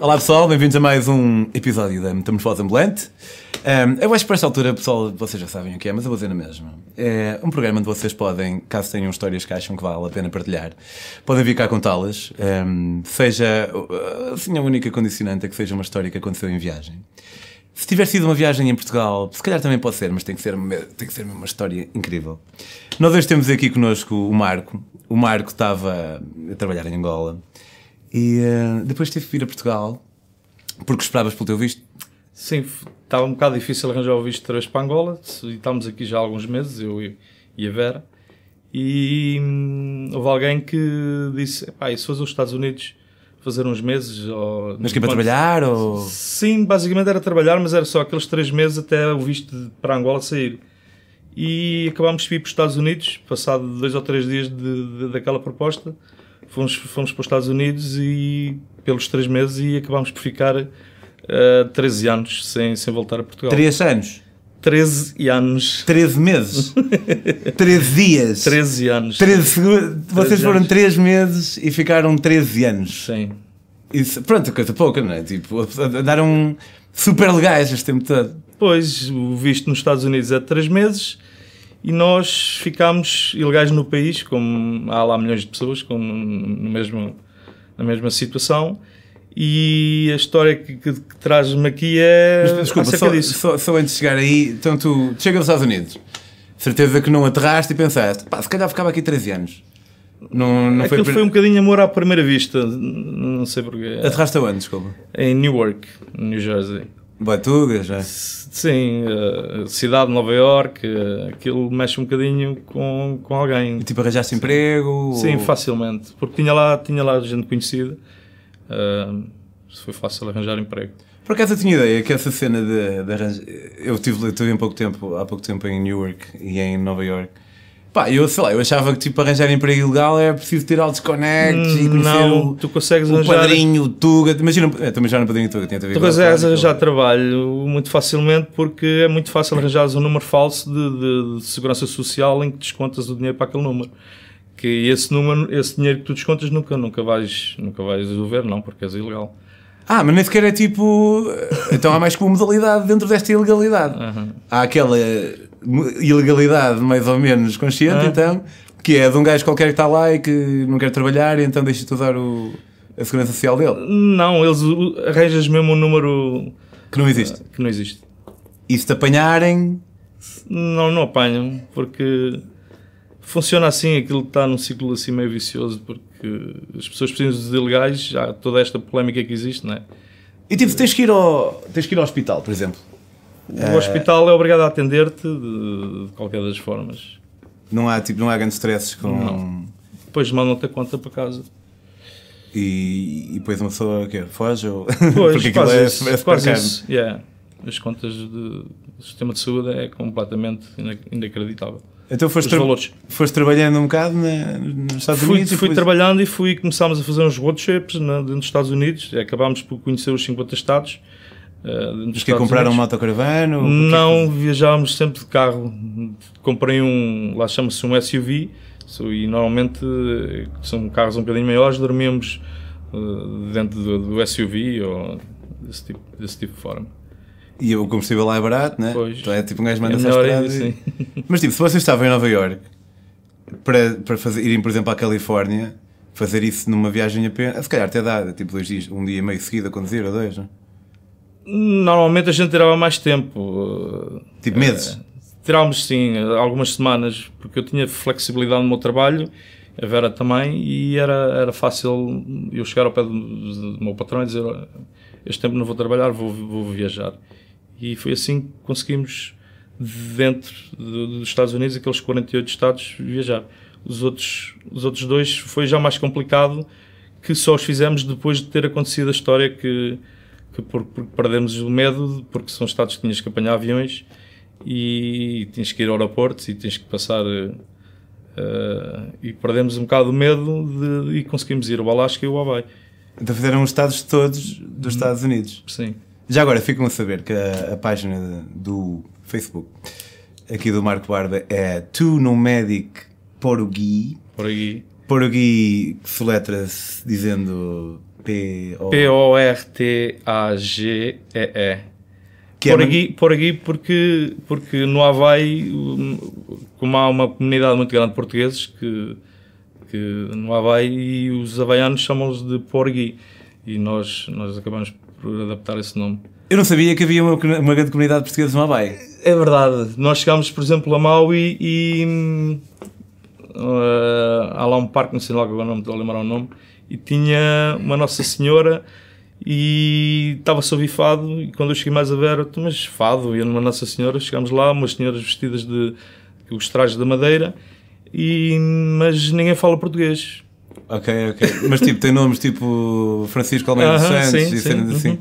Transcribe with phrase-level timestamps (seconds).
[0.00, 3.10] Olá pessoal, bem-vindos a mais um episódio da Metamorfose Ambulante.
[3.64, 6.04] Um, eu acho que para esta altura, pessoal, vocês já sabem o que é, mas
[6.04, 6.74] eu vou dizer na mesma.
[6.96, 10.30] É um programa onde vocês podem, caso tenham histórias que acham que vale a pena
[10.30, 10.72] partilhar,
[11.26, 12.32] podem vir cá contá-las.
[12.66, 13.70] Um, seja,
[14.32, 16.98] assim, a única condicionante é que seja uma história que aconteceu em viagem.
[17.74, 20.40] Se tiver sido uma viagem em Portugal, se calhar também pode ser, mas tem que
[20.40, 20.54] ser,
[20.96, 22.38] tem que ser uma história incrível.
[23.00, 24.82] Nós hoje temos aqui connosco o Marco.
[25.08, 27.42] O Marco estava a trabalhar em Angola
[28.12, 30.00] e uh, depois teve que vir a Portugal
[30.86, 31.82] porque esperavas pelo teu visto.
[32.32, 32.64] Sim,
[33.02, 36.20] estava um bocado difícil arranjar o visto de para Angola e estamos aqui já há
[36.20, 38.04] alguns meses, eu e a Vera.
[38.72, 40.76] E hum, houve alguém que
[41.34, 42.94] disse: se fosse os Estados Unidos
[43.44, 44.26] fazer uns meses?
[44.28, 45.62] Ou, mas que para trabalhar?
[45.62, 46.00] Ou...
[46.00, 50.20] Sim, basicamente era trabalhar, mas era só aqueles três meses até o visto para Angola
[50.20, 50.58] sair.
[51.36, 55.08] E acabámos de ir para os Estados Unidos, passado dois ou três dias de, de,
[55.08, 55.94] daquela proposta
[56.54, 60.68] fomos, fomos para os Estados Unidos e pelos três meses e acabámos por ficar uh,
[61.28, 63.50] eh, 13 anos sem, sem voltar a Portugal.
[63.50, 64.22] 3 anos?
[64.64, 65.82] 13 anos.
[65.84, 66.74] 13 meses?
[67.54, 68.44] 13 dias?
[68.44, 69.18] 13 anos.
[69.18, 69.60] 13,
[70.08, 73.04] vocês foram 3 meses e ficaram 13 anos?
[73.04, 73.32] Sim.
[73.92, 75.22] Isso, pronto, coisa pouca, não é?
[75.22, 76.56] Tipo, andaram
[76.94, 78.36] super legais este tempo todo.
[78.58, 81.18] Pois, o visto nos Estados Unidos é de 3 meses
[81.82, 87.14] e nós ficámos ilegais no país, como há lá milhões de pessoas com, no mesmo,
[87.76, 88.78] na mesma situação.
[89.36, 92.42] E a história que, que, que traz-me aqui é.
[92.42, 95.98] Mas, desculpa, só, só, só, antes de chegar aí, então tu chegas aos Estados Unidos,
[96.56, 99.64] certeza que não aterraste e pensaste, pá, se calhar ficava aqui 13 anos.
[100.30, 104.00] Não, não Aquilo foi, foi um bocadinho amor à primeira vista, não sei porquê.
[104.04, 104.94] Aterraste aonde, desculpa?
[105.16, 106.82] Em Newark, New Jersey.
[107.18, 108.02] Batuga já?
[108.02, 113.78] Sim, uh, cidade de Nova York, uh, aquilo mexe um bocadinho com, com alguém.
[113.78, 115.12] E tipo, arranjaste emprego?
[115.14, 115.40] Sim, ou...
[115.40, 117.96] facilmente, porque tinha lá, tinha lá gente conhecida,
[118.70, 119.24] uh,
[119.84, 120.92] foi fácil arranjar emprego.
[121.24, 123.44] Por acaso eu tinha ideia que essa cena de, de arranjar.
[123.78, 127.30] Eu tive, tive um pouco tempo, há pouco tempo em Newark e em Nova York
[127.94, 130.98] Pá, eu sei lá, eu achava que tipo arranjar emprego ilegal é preciso ter altos
[130.98, 133.36] connects hum, e conhecer não, o, tu consegues o arranjar...
[133.36, 134.32] padrinho, o Tuga.
[134.32, 139.02] Imagina, eu também já no padrinho Tuga tinha Tu consegues arranjar trabalho muito facilmente porque
[139.04, 143.08] é muito fácil arranjar um número falso de, de, de, segurança social em que descontas
[143.08, 143.88] o dinheiro para aquele número.
[144.56, 148.62] Que esse número, esse dinheiro que tu descontas nunca, nunca vais, nunca vais devolver, não,
[148.62, 149.34] porque és ilegal.
[149.86, 151.26] Ah, mas nem sequer é tipo.
[151.72, 153.98] Então há mais que uma modalidade dentro desta ilegalidade.
[153.98, 154.28] Uhum.
[154.50, 154.96] Há aquela
[156.00, 158.42] ilegalidade mais ou menos consciente, então,
[158.82, 161.44] que é de um gajo qualquer que está lá e que não quer trabalhar e
[161.44, 162.52] então deixa-te usar o,
[162.98, 163.76] a segurança social dele.
[163.88, 164.60] Não, eles
[165.06, 166.52] arranjas mesmo um número
[166.90, 167.42] que não existe.
[167.52, 168.00] Que não existe.
[168.68, 169.80] E se te apanharem.
[170.48, 172.40] Não, não apanham, porque
[173.24, 178.00] funciona assim, aquilo está num ciclo assim meio vicioso, porque as pessoas precisam de ilegais,
[178.00, 179.82] já toda esta polémica que existe, não é?
[180.48, 182.78] E tipo, tens que ir ao, tens que ir ao hospital, por exemplo.
[183.48, 187.18] O uh, hospital é obrigado a atender-te de, de, qualquer das formas.
[187.70, 189.08] Não há, tipo, não há grandes stresses com.
[189.08, 189.64] Não.
[190.06, 191.42] Depois mandam-te a conta para casa.
[192.54, 194.86] E, e depois uma pessoa que foge ou.
[195.14, 196.84] Pois, Porque quase é, isso, é quase isso.
[196.88, 197.20] Yeah.
[197.66, 198.66] As contas do
[199.00, 200.66] sistema de saúde é completamente
[201.10, 201.82] inacreditável.
[202.10, 202.60] Então foste, tra
[203.08, 205.52] foste trabalhando um bocado na, nos Estados fui, Unidos?
[205.54, 205.74] Fui depois...
[205.74, 207.62] trabalhando e fui começámos a fazer uns road
[208.00, 209.12] na, dentro dos Estados Unidos.
[209.14, 211.00] Acabámos por conhecer os 50 estados
[211.64, 213.58] Uh, que compraram um motocaravana?
[213.58, 214.36] Não, que...
[214.36, 215.72] viajávamos sempre de carro.
[216.42, 218.50] Comprei um, lá chama-se um SUV,
[219.00, 219.80] e normalmente
[220.62, 222.38] são carros um bocadinho maiores, dormíamos
[222.92, 225.18] uh, dentro do, do, SUV ou
[225.62, 226.86] desse tipo, desse tipo de forma.
[227.60, 228.90] E o combustível lá é barato, né?
[228.92, 229.18] Pois.
[229.18, 230.74] Então é tipo um gajo manda é e...
[231.28, 232.60] Mas tipo, se vocês estavam em Nova York
[233.62, 235.74] para, para fazer, irem, por exemplo, à Califórnia,
[236.12, 239.40] fazer isso numa viagem apenas, se calhar até dá, tipo dois dias, um dia meio
[239.40, 240.48] seguido a conduzir ou dois, não?
[241.46, 244.22] Normalmente a gente tirava mais tempo.
[244.40, 244.94] Tipo meses?
[244.94, 245.04] Uh,
[245.44, 249.28] tirávamos sim, algumas semanas, porque eu tinha flexibilidade no meu trabalho,
[249.80, 254.22] a Vera também, e era, era fácil eu chegar ao pé do, do meu patrão
[254.22, 254.42] e dizer:
[255.26, 257.12] Este tempo não vou trabalhar, vou, vou viajar.
[257.80, 259.34] E foi assim que conseguimos,
[259.78, 263.44] dentro dos Estados Unidos, aqueles 48 estados, viajar.
[263.84, 266.66] Os outros, os outros dois foi já mais complicado,
[267.22, 269.98] que só os fizemos depois de ter acontecido a história que
[270.54, 274.06] que por, porque perdemos o medo, porque são estados que tinhas que apanhar aviões
[274.64, 277.24] e tinhas que ir ao aeroporto e tens que passar.
[277.26, 280.64] Uh, e perdemos um bocado o medo
[281.06, 282.64] de, e conseguimos ir ao Alasca e ao Hawaii.
[283.20, 285.62] Então fizeram os estados todos dos Estados Unidos?
[285.66, 285.94] Sim.
[286.28, 289.68] Já agora ficam a saber que a, a página do Facebook
[290.50, 293.02] aqui do Marco Barba é Tu Nomadic
[293.40, 294.16] Porugui.
[294.36, 294.84] Porugui.
[295.06, 300.24] Porgui que se letra-se dizendo P O P-O-R-T-A-G-E-E.
[302.58, 305.70] Que é Por aqui, por aqui porque, porque no Havaí,
[306.78, 309.18] como há uma comunidade muito grande de portugueses, que,
[309.90, 313.18] que no Havaí os havaianos chamam-os de Porgui.
[313.66, 316.20] E nós, nós acabamos por adaptar esse nome.
[316.50, 318.96] Eu não sabia que havia uma, uma grande comunidade portuguesa no Havaí.
[319.24, 319.94] É verdade.
[319.96, 322.58] Nós chegámos, por exemplo, a Maui e
[323.54, 326.24] uh, há lá um parque, não sei lá agora não me estou a lembrar o
[326.24, 326.50] nome,
[326.90, 328.84] e tinha uma Nossa Senhora
[329.44, 333.34] e estava-se a ouvir fado e quando eu cheguei mais a ver, "Então, mas fado,
[333.34, 335.94] e uma Nossa Senhora, chegámos lá, umas senhoras vestidas de
[336.48, 337.54] com os trajes da madeira,
[338.12, 338.56] e,
[338.98, 340.43] mas ninguém fala português.
[340.88, 341.68] Ok, ok.
[341.68, 345.08] Mas tipo, tem nomes tipo Francisco Almeida dos Aham, Santos sim, e cenas assim.
[345.10, 345.18] uhum.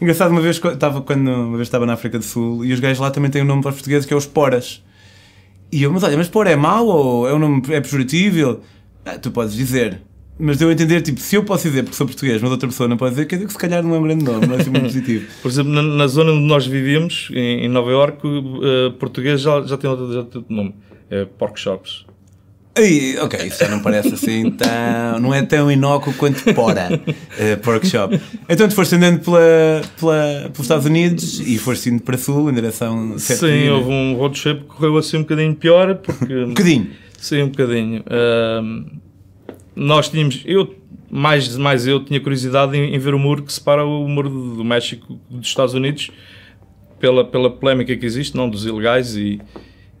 [0.00, 2.98] Engraçado, uma vez, estava, quando, uma vez estava na África do Sul e os gajos
[2.98, 4.82] lá também têm um nome para os portugueses que é os Poras.
[5.70, 8.60] E eu, mas olha, mas Pora é mau ou é um nome é pejorativo?
[9.06, 10.00] "Ah, tu podes dizer.
[10.38, 12.88] Mas deu a entender, tipo, se eu posso dizer porque sou português, mas outra pessoa
[12.88, 14.60] não pode dizer, quer dizer que se calhar não é um grande nome, não é
[14.60, 15.26] assim muito positivo.
[15.40, 19.62] Por exemplo, na, na zona onde nós vivíamos, em, em Nova Iorque, uh, português já,
[19.62, 20.74] já tem outro, já tem outro nome,
[21.10, 22.06] é Pork Shops.
[22.74, 25.20] Aí, ok, isso já não parece assim tão.
[25.20, 28.18] não é tão inócuo quanto Pora, uh, Pork Shop.
[28.48, 32.54] Então tu foste andando pela, pela, pelos Estados Unidos e foste indo para sul em
[32.54, 33.74] direção Sim, milhas.
[33.74, 36.34] houve um road trip que correu assim um bocadinho pior, porque...
[36.34, 36.90] Um bocadinho.
[37.18, 38.02] Sim, um bocadinho.
[38.08, 38.86] Ahm,
[39.76, 40.74] nós tínhamos, eu,
[41.10, 44.56] mais, mais eu, tinha curiosidade em, em ver o muro que separa o muro do,
[44.56, 46.10] do México dos Estados Unidos,
[46.98, 49.40] pela, pela polémica que existe, não, dos ilegais, e,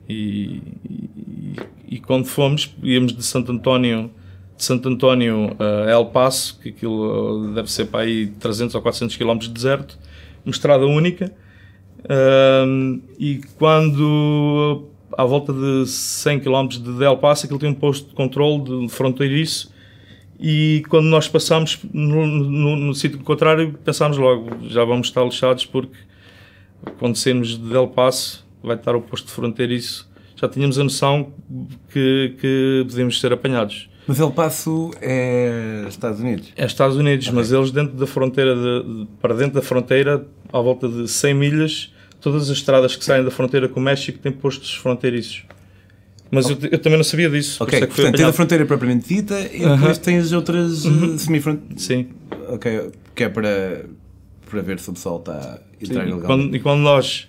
[0.08, 0.62] e,
[1.96, 4.10] e, quando fomos, íamos de Santo António,
[4.56, 8.82] de Santo António a El Paso, que aquilo uh, deve ser para aí 300 ou
[8.82, 9.98] 400 km de deserto,
[10.44, 11.32] uma estrada única,
[12.08, 18.08] Ahm, e quando à volta de 100 km de Del Paso, aquilo tem um posto
[18.08, 19.72] de controle de fronteiriço.
[20.40, 25.64] E quando nós passámos no, no, no sítio contrário pensámos logo, já vamos estar lixados
[25.66, 25.96] porque
[26.98, 30.10] quando saímos de Del Paso vai estar o posto de fronteiriço
[30.42, 31.32] já tínhamos a noção
[31.90, 33.88] que, que podíamos ser apanhados.
[34.08, 36.52] Mas El Paso é Estados Unidos.
[36.56, 40.88] É Estados Unidos, mas eles dentro da fronteira, de, para dentro da fronteira, à volta
[40.88, 44.74] de 100 milhas, todas as estradas que saem da fronteira com o México têm postos
[44.74, 45.44] fronteiriços.
[46.32, 47.62] Mas eu, eu também não sabia disso.
[47.62, 49.76] Ok, é que portanto tens a fronteira propriamente dita e Aham.
[49.76, 51.82] depois tens outras uh, semifronteiras.
[51.82, 52.08] Sim.
[52.48, 53.84] Ok, que é para,
[54.50, 57.28] para ver se o pessoal está a entrar E quando, e quando nós,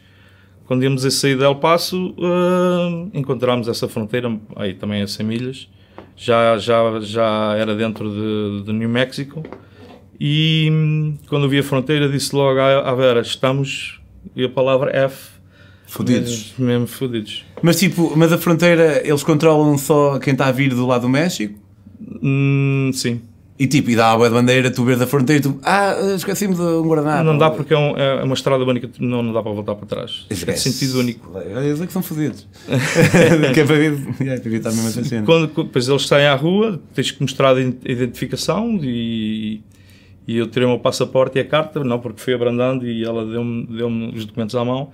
[0.65, 5.25] quando íamos a sair de El Paso, ah, encontramos essa fronteira, aí também a 100
[5.25, 5.69] milhas,
[6.15, 9.43] já, já, já era dentro de, de New Mexico,
[10.19, 13.99] e quando vi a fronteira disse logo à, à Vera, estamos,
[14.35, 15.33] e a palavra F,
[15.85, 16.53] Fodidos.
[16.57, 17.45] mesmo, mesmo fodidos.
[17.61, 21.09] Mas tipo, mas a fronteira eles controlam só quem está a vir do lado do
[21.09, 21.59] México?
[22.21, 23.21] Hum, sim.
[23.63, 25.95] E tipo, e dá a boa de bandeira, tu vês a fronteira e tu, ah,
[26.15, 27.23] esqueci-me de um guardanapo.
[27.23, 29.85] não dá porque é, um- é uma estrada única, não, não dá para voltar para
[29.87, 30.25] trás.
[30.29, 30.69] É Esquece.
[30.69, 31.31] sentido único.
[31.39, 32.45] Eles é que são fodidos.
[33.53, 33.77] que é para
[34.37, 35.25] para evitar essa cena.
[35.25, 39.61] Quando, depois eles saem à rua, tens que mostrar a ident- identificação e,
[40.27, 43.25] e eu tirei o meu passaporte e a carta, não porque fui abrandando e ela
[43.25, 44.89] deu-me deu os documentos à mão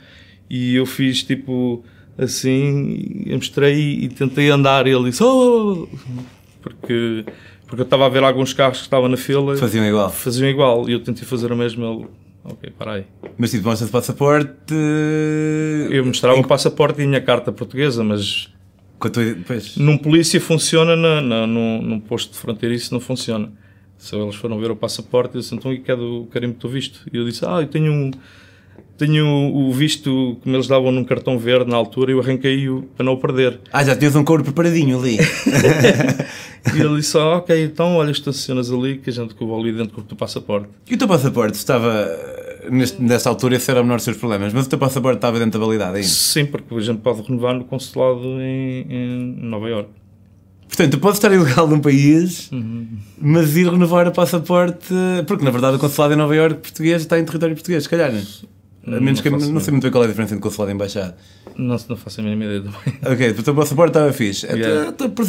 [0.47, 1.83] e eu fiz tipo
[2.17, 5.87] assim, eu mostrei e tentei andar e ele disse oh!
[6.61, 7.25] porque,
[7.69, 10.09] porque eu estava a ver alguns carros que estavam na fila Faziam igual.
[10.09, 12.07] faziam igual e eu tentei fazer o mesmo ele,
[12.43, 13.05] ok, para aí.
[13.37, 14.73] Mas tipo, mostras o passaporte.
[15.91, 18.49] Eu mostrava o passaporte e a minha carta portuguesa, mas
[18.97, 22.99] Quando tu, depois, Num polícia funciona, na, na, num, num posto de fronteira isso não
[22.99, 23.51] funciona.
[23.97, 26.69] Se eles foram ver o passaporte, eu disse, então e que é do carimbo do
[26.69, 27.01] visto?
[27.11, 28.11] E eu disse, ah, eu tenho um,
[28.97, 33.13] tenho o visto, como eles davam num cartão verde na altura, eu arranquei-o para não
[33.13, 33.59] o perder.
[33.73, 35.17] Ah, já tinhas um couro preparadinho ali.
[36.75, 39.59] E ele disse, ah, ok, então olha, estacionas ali que a gente que eu vou
[39.59, 40.67] ali dentro do passaporte.
[40.89, 42.07] E o teu passaporte estava.
[42.69, 45.39] Neste, nesta altura, esse era o menor dos seus problemas, mas o teu passaporte estava
[45.39, 46.07] dentro da validade ainda.
[46.07, 49.91] Sim, porque a gente pode renovar no consulado em, em Nova Iorque.
[50.67, 52.85] Portanto, tu podes estar ilegal num país, Uhum.
[53.19, 54.93] mas ir renovar o passaporte.
[55.25, 58.11] Porque na verdade o consulado em Nova Iorque português está em território português, se calhar.
[58.11, 58.21] Não,
[58.87, 59.63] a Não menos que, faço não ideia.
[59.65, 61.17] sei muito bem qual é a diferença entre consulado e embaixada.
[61.57, 62.99] Não, não faço a mínima ideia também.
[63.13, 64.45] Ok, o teu passaporte estava fixe.
[64.47, 64.91] A Yeah.
[64.93, 65.25] tua- a tua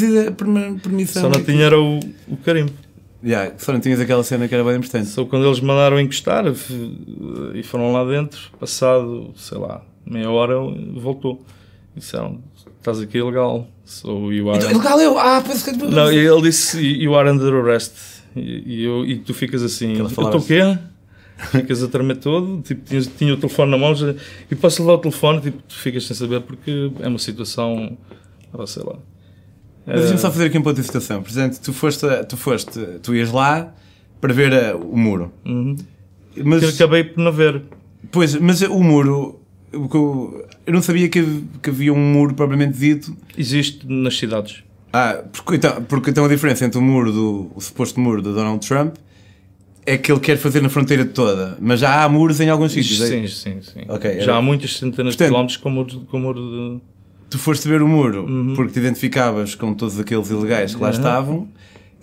[0.83, 1.23] permissão.
[1.23, 2.73] Só não tinha era o, o carimbo.
[3.23, 5.09] Yeah, só não tinhas aquela cena que era bem importante.
[5.09, 6.45] Só quando eles mandaram encostar
[7.55, 10.55] e foram lá dentro, passado, sei lá, meia hora,
[10.97, 11.45] voltou.
[11.95, 12.41] Disseram:
[12.79, 13.69] Estás aqui ilegal.
[13.85, 14.59] So you are.
[14.59, 15.19] Então, ilegal eu!
[15.19, 15.73] Ah, penso que.
[15.77, 17.93] Não, e ele disse: You are under arrest.
[18.35, 20.79] E, e eu, e tu ficas assim: Eu estou o quê?
[21.53, 24.15] Ficas a tremer todo, tipo, tinha, tinha o telefone na mão já-
[24.51, 27.97] e posso levar o telefone, tipo, tu ficas sem saber porque é uma situação,
[28.53, 28.97] ah, sei lá.
[29.87, 31.23] Mas deixa-me só fazer aqui um ponto de situação.
[31.23, 33.73] Por exemplo, tu foste, tu foste, tu ias lá
[34.21, 35.33] para ver uh, o muro.
[35.47, 35.77] Uhum.
[36.45, 37.63] Mas, Que acabei por não ver.
[38.13, 39.41] pois, mas o muro,
[39.73, 43.17] eu, eu não sabia que, que havia um muro propriamente dito.
[43.37, 44.63] Existe nas cidades.
[44.93, 48.35] Ah, porque então, porque então a diferença entre o muro do, o suposto muro do
[48.35, 48.95] Donald Trump
[49.87, 53.01] é que ele quer fazer na fronteira toda, mas já há muros em alguns sítios.
[53.03, 53.07] é?
[53.07, 53.81] Sim, sim, sim.
[53.89, 56.81] Ok, Já era- há muitas centenas Portanto- de quilómetros com muro, com muro de.
[57.31, 58.55] Tu foste ver o muro Uhum.
[58.55, 61.49] porque te identificavas com todos aqueles ilegais que lá estavam,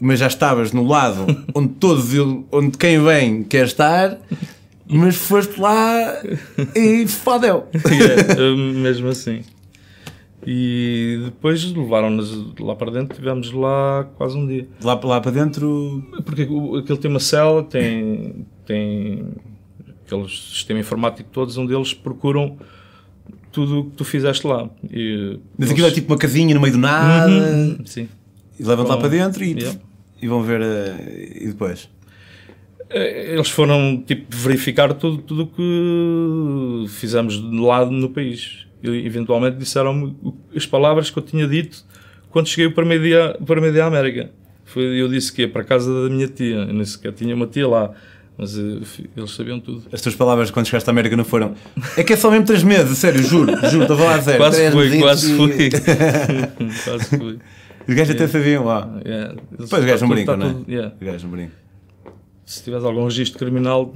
[0.02, 2.10] mas já estavas no lado onde todos
[2.52, 4.18] onde quem vem quer estar,
[4.90, 6.22] mas foste lá
[6.76, 7.66] e fodeu.
[8.38, 9.42] É, mesmo assim.
[10.50, 14.66] E depois levaram-nos lá para dentro, tivemos lá quase um dia.
[14.82, 16.02] Lá, lá para dentro.
[16.24, 19.26] Porque o- aquele tem uma cela, tem, tem
[20.06, 22.58] aquele sistema informático todos, onde eles procuram
[23.52, 24.70] tudo o que tu fizeste lá.
[24.90, 28.08] E Mas eles- aquilo é tipo uma casinha no meio do nada Uhum, Sim.
[28.58, 29.78] e levam-te lá Bom, para dentro e, yeah.
[30.22, 30.62] e vão ver.
[30.62, 31.90] eh, e depois.
[32.90, 38.66] Eh, Eles foram tipo verificar tudo tudo o que fizemos de lado no país.
[38.84, 40.16] Eventualmente disseram-me
[40.56, 41.84] as palavras que eu tinha dito
[42.30, 44.30] quando cheguei para meio dia para meio dia à América.
[44.66, 47.34] Foi, eu disse que ia para a casa da minha tia, eu nem sequer tinha
[47.34, 47.92] uma tia lá,
[48.38, 48.80] mas eh,
[49.16, 49.84] eles sabiam tudo.
[49.92, 51.56] As tuas palavras quando chegaste à América não foram.
[51.96, 54.40] É que é só mesmo 3 meses, sério, juro, juro, estou a falar a sério.
[54.40, 55.70] Quase mesitos quase foi.
[56.84, 57.40] quase foi.
[57.88, 59.00] Os gajos até sabiam lá.
[59.06, 59.32] Yeah.
[59.32, 60.54] Eles- Depois os gajos não tá brincam, tudo- não é?
[60.54, 60.94] tá tudo- yeah.
[61.00, 61.52] Os gajos não brincam.
[62.46, 63.94] Se tivesse algum registro criminal,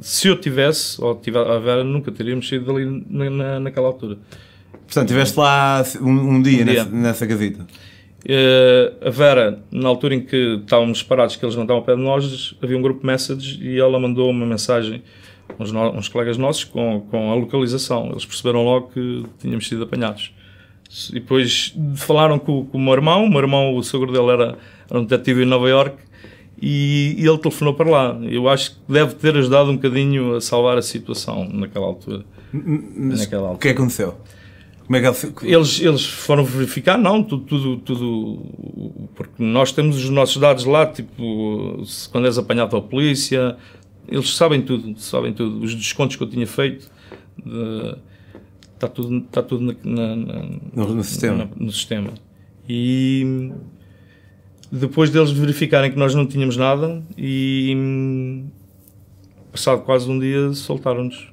[0.00, 4.16] se eu tivesse, ou tiver a Vera, nunca teríamos saído dali na, na- naquela altura.
[4.72, 6.84] Portanto, estiveste lá um, um dia, Um dia.
[6.84, 7.66] Nessa, nessa casita.
[8.26, 11.94] Eh, a Vera, na altura em que estávamos parados, que eles não estavam ao pé
[11.96, 15.02] de nós, havia um grupo de messages e ela mandou uma mensagem
[15.58, 18.08] uns, no- uns colegas nossos com, com a localização.
[18.10, 20.32] Eles perceberam logo que tínhamos sido apanhados.
[21.10, 23.24] E depois falaram com, com o meu irmão.
[23.24, 24.58] O meu irmão, o sogro dele era,
[24.90, 25.96] era um detetive em Nova York
[26.60, 28.18] e, e ele telefonou para lá.
[28.22, 32.24] Eu acho que deve ter ajudado um bocadinho a salvar a situação naquela altura.
[32.52, 33.60] Mas Naquela o altura.
[33.60, 34.14] que é que aconteceu?
[34.86, 35.54] Como é que ele...
[35.54, 40.84] Eles, eles foram verificar, não, tudo, tudo, tudo, porque nós temos os nossos dados lá,
[40.84, 43.56] tipo, quando és apanhado pela polícia,
[44.08, 46.90] eles sabem tudo, sabem tudo, os descontos que eu tinha feito,
[48.74, 50.42] está tudo, está tudo na- na- na,
[50.74, 51.48] No, no sistema.
[51.56, 52.10] no sistema.
[52.68, 53.52] E
[54.70, 58.42] depois deles verificarem que nós não tínhamos nada, e
[59.52, 61.28] passado quase um dia soltaram-nos.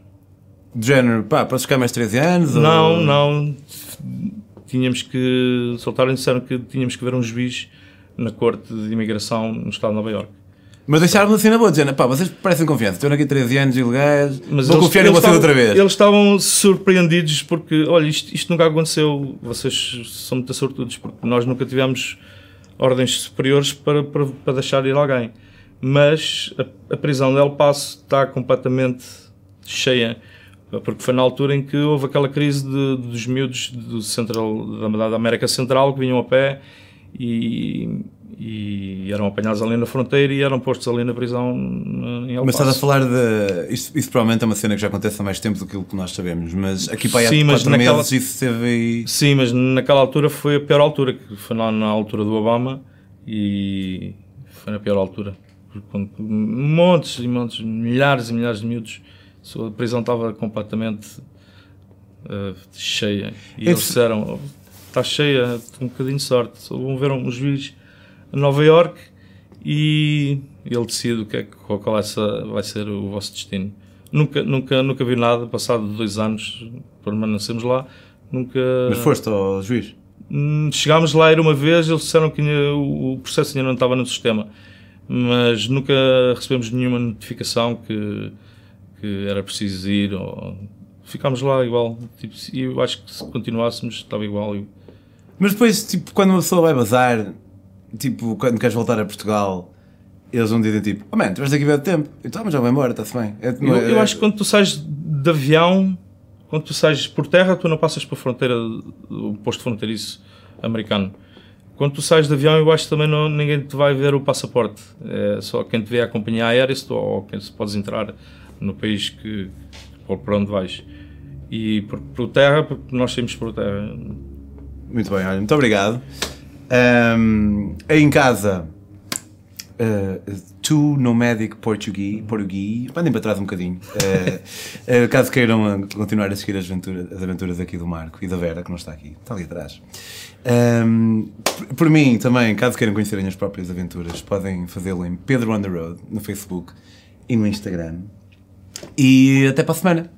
[0.75, 2.55] De género, pá, podes ficar mais 13 anos?
[2.55, 3.01] Não, ou...
[3.01, 3.55] não.
[4.67, 5.75] Tínhamos que.
[5.79, 7.67] Soltaram e disseram que tínhamos que ver um juiz
[8.17, 10.31] na corte de imigração no estado de Nova Iorque.
[10.85, 14.41] Mas deixaram-me assim na boa, dizendo, pá, vocês parecem confiança, estão aqui 13 anos ilegais,
[14.49, 15.77] Mas vou eles- confiar em vocês estavam- outra vez.
[15.77, 19.37] Eles estavam surpreendidos porque, olha, isto, isto nunca aconteceu.
[19.41, 22.17] Vocês são muito sortudos porque nós nunca tivemos
[22.77, 25.31] ordens superiores para, para, para deixar ir alguém.
[25.81, 29.05] Mas a, a prisão de El Paso está completamente
[29.65, 30.17] cheia.
[30.83, 35.09] Porque foi na altura em que houve aquela crise de- dos miúdos do Central, da,
[35.09, 36.61] da América Central que vinham a pé
[37.17, 38.01] e,
[38.39, 42.53] e eram apanhados ali na fronteira e eram postos ali na prisão em El Mas
[42.55, 43.73] estás a falar de.
[43.73, 45.83] Isso, isso provavelmente é uma cena que já acontece há mais tempo do que o
[45.83, 48.63] que nós sabemos, mas aqui para aí há Sim, mas 4 naquela- meses isso teve
[48.65, 49.07] aí.
[49.07, 52.81] Sim, mas naquela altura foi a pior altura, que foi na, na altura do Obama
[53.25, 54.13] e
[54.49, 55.35] foi na pior altura.
[55.91, 59.01] Quando- montes e montes, milhares e milhares de miúdos,
[59.67, 61.07] a prisão estava completamente
[62.29, 63.33] eh, cheia.
[63.57, 64.39] E Esse- eles disseram:
[64.87, 66.61] está cheia, um bocadinho de sorte.
[66.61, 67.73] Só vão ver um juiz
[68.31, 68.99] a Nova York
[69.63, 73.71] e ele decide o que é, qual qual é essa- vai ser o vosso destino.
[74.11, 76.65] Nunca, nunca, nunca vi nada, passado dois anos,
[77.03, 77.85] permanecemos lá,
[78.31, 78.59] nunca...
[78.89, 79.95] Mas foste ao juiz.
[80.31, 84.05] Hum, Chegámos lá ir uma vez, eles disseram que o processo ainda não estava no
[84.05, 84.47] sistema,
[85.07, 85.93] mas nunca
[86.35, 88.31] recebemos nenhuma notificação que,
[89.01, 90.13] que era preciso ir.
[90.13, 90.55] Ou...
[91.03, 91.97] Ficámos lá igual.
[92.17, 94.55] Tipo, e eu acho que se continuássemos estava igual.
[94.55, 94.67] Eu-
[95.39, 97.33] Mas depois, tipo, quando uma pessoa vai bazar,
[97.97, 99.73] tipo, quando queres voltar a Portugal,
[100.33, 102.09] eles vão dizer tipo, oh man, tu vais aqui ver tempo.
[102.23, 103.35] Então, mas já vai embora, está-se bem.
[103.41, 105.97] É- Eu, eu acho que quando tu sais de avião,
[106.49, 108.55] quando tu sais por terra, tu não passas para a fronteira,
[109.09, 110.23] o posto fronteiriço
[110.61, 111.13] americano.
[111.75, 114.19] Quando tu sais de avião, eu acho que também não, ninguém te vai ver o
[114.21, 114.81] passaporte.
[115.05, 117.75] É só quem te vê é a companhia aérea se tu- ou quem se podes
[117.75, 118.13] entrar
[118.59, 119.49] no país que,
[120.07, 120.83] por onde vais.
[121.51, 123.95] E por, por terra, porque nós saímos por terra.
[124.89, 126.01] Muito bem, olha, muito obrigado.
[127.89, 128.67] Aí em casa,
[129.79, 132.89] uh, To Nomadic Portuguese, Portuguese.
[132.93, 133.79] Mandem para trás um bocadinho.
[133.95, 138.27] Uh, uh, caso queiram continuar a seguir as aventuras, as aventuras aqui do Marco e
[138.27, 139.81] da Vera, que não está aqui, está ali atrás.
[140.85, 145.51] Um, por, por mim também, caso queiram conhecerem as próprias aventuras, podem fazê-lo em Pedro
[145.51, 146.73] on the Road, no Facebook
[147.29, 148.01] e no Instagram.
[148.97, 150.16] E até para a semana.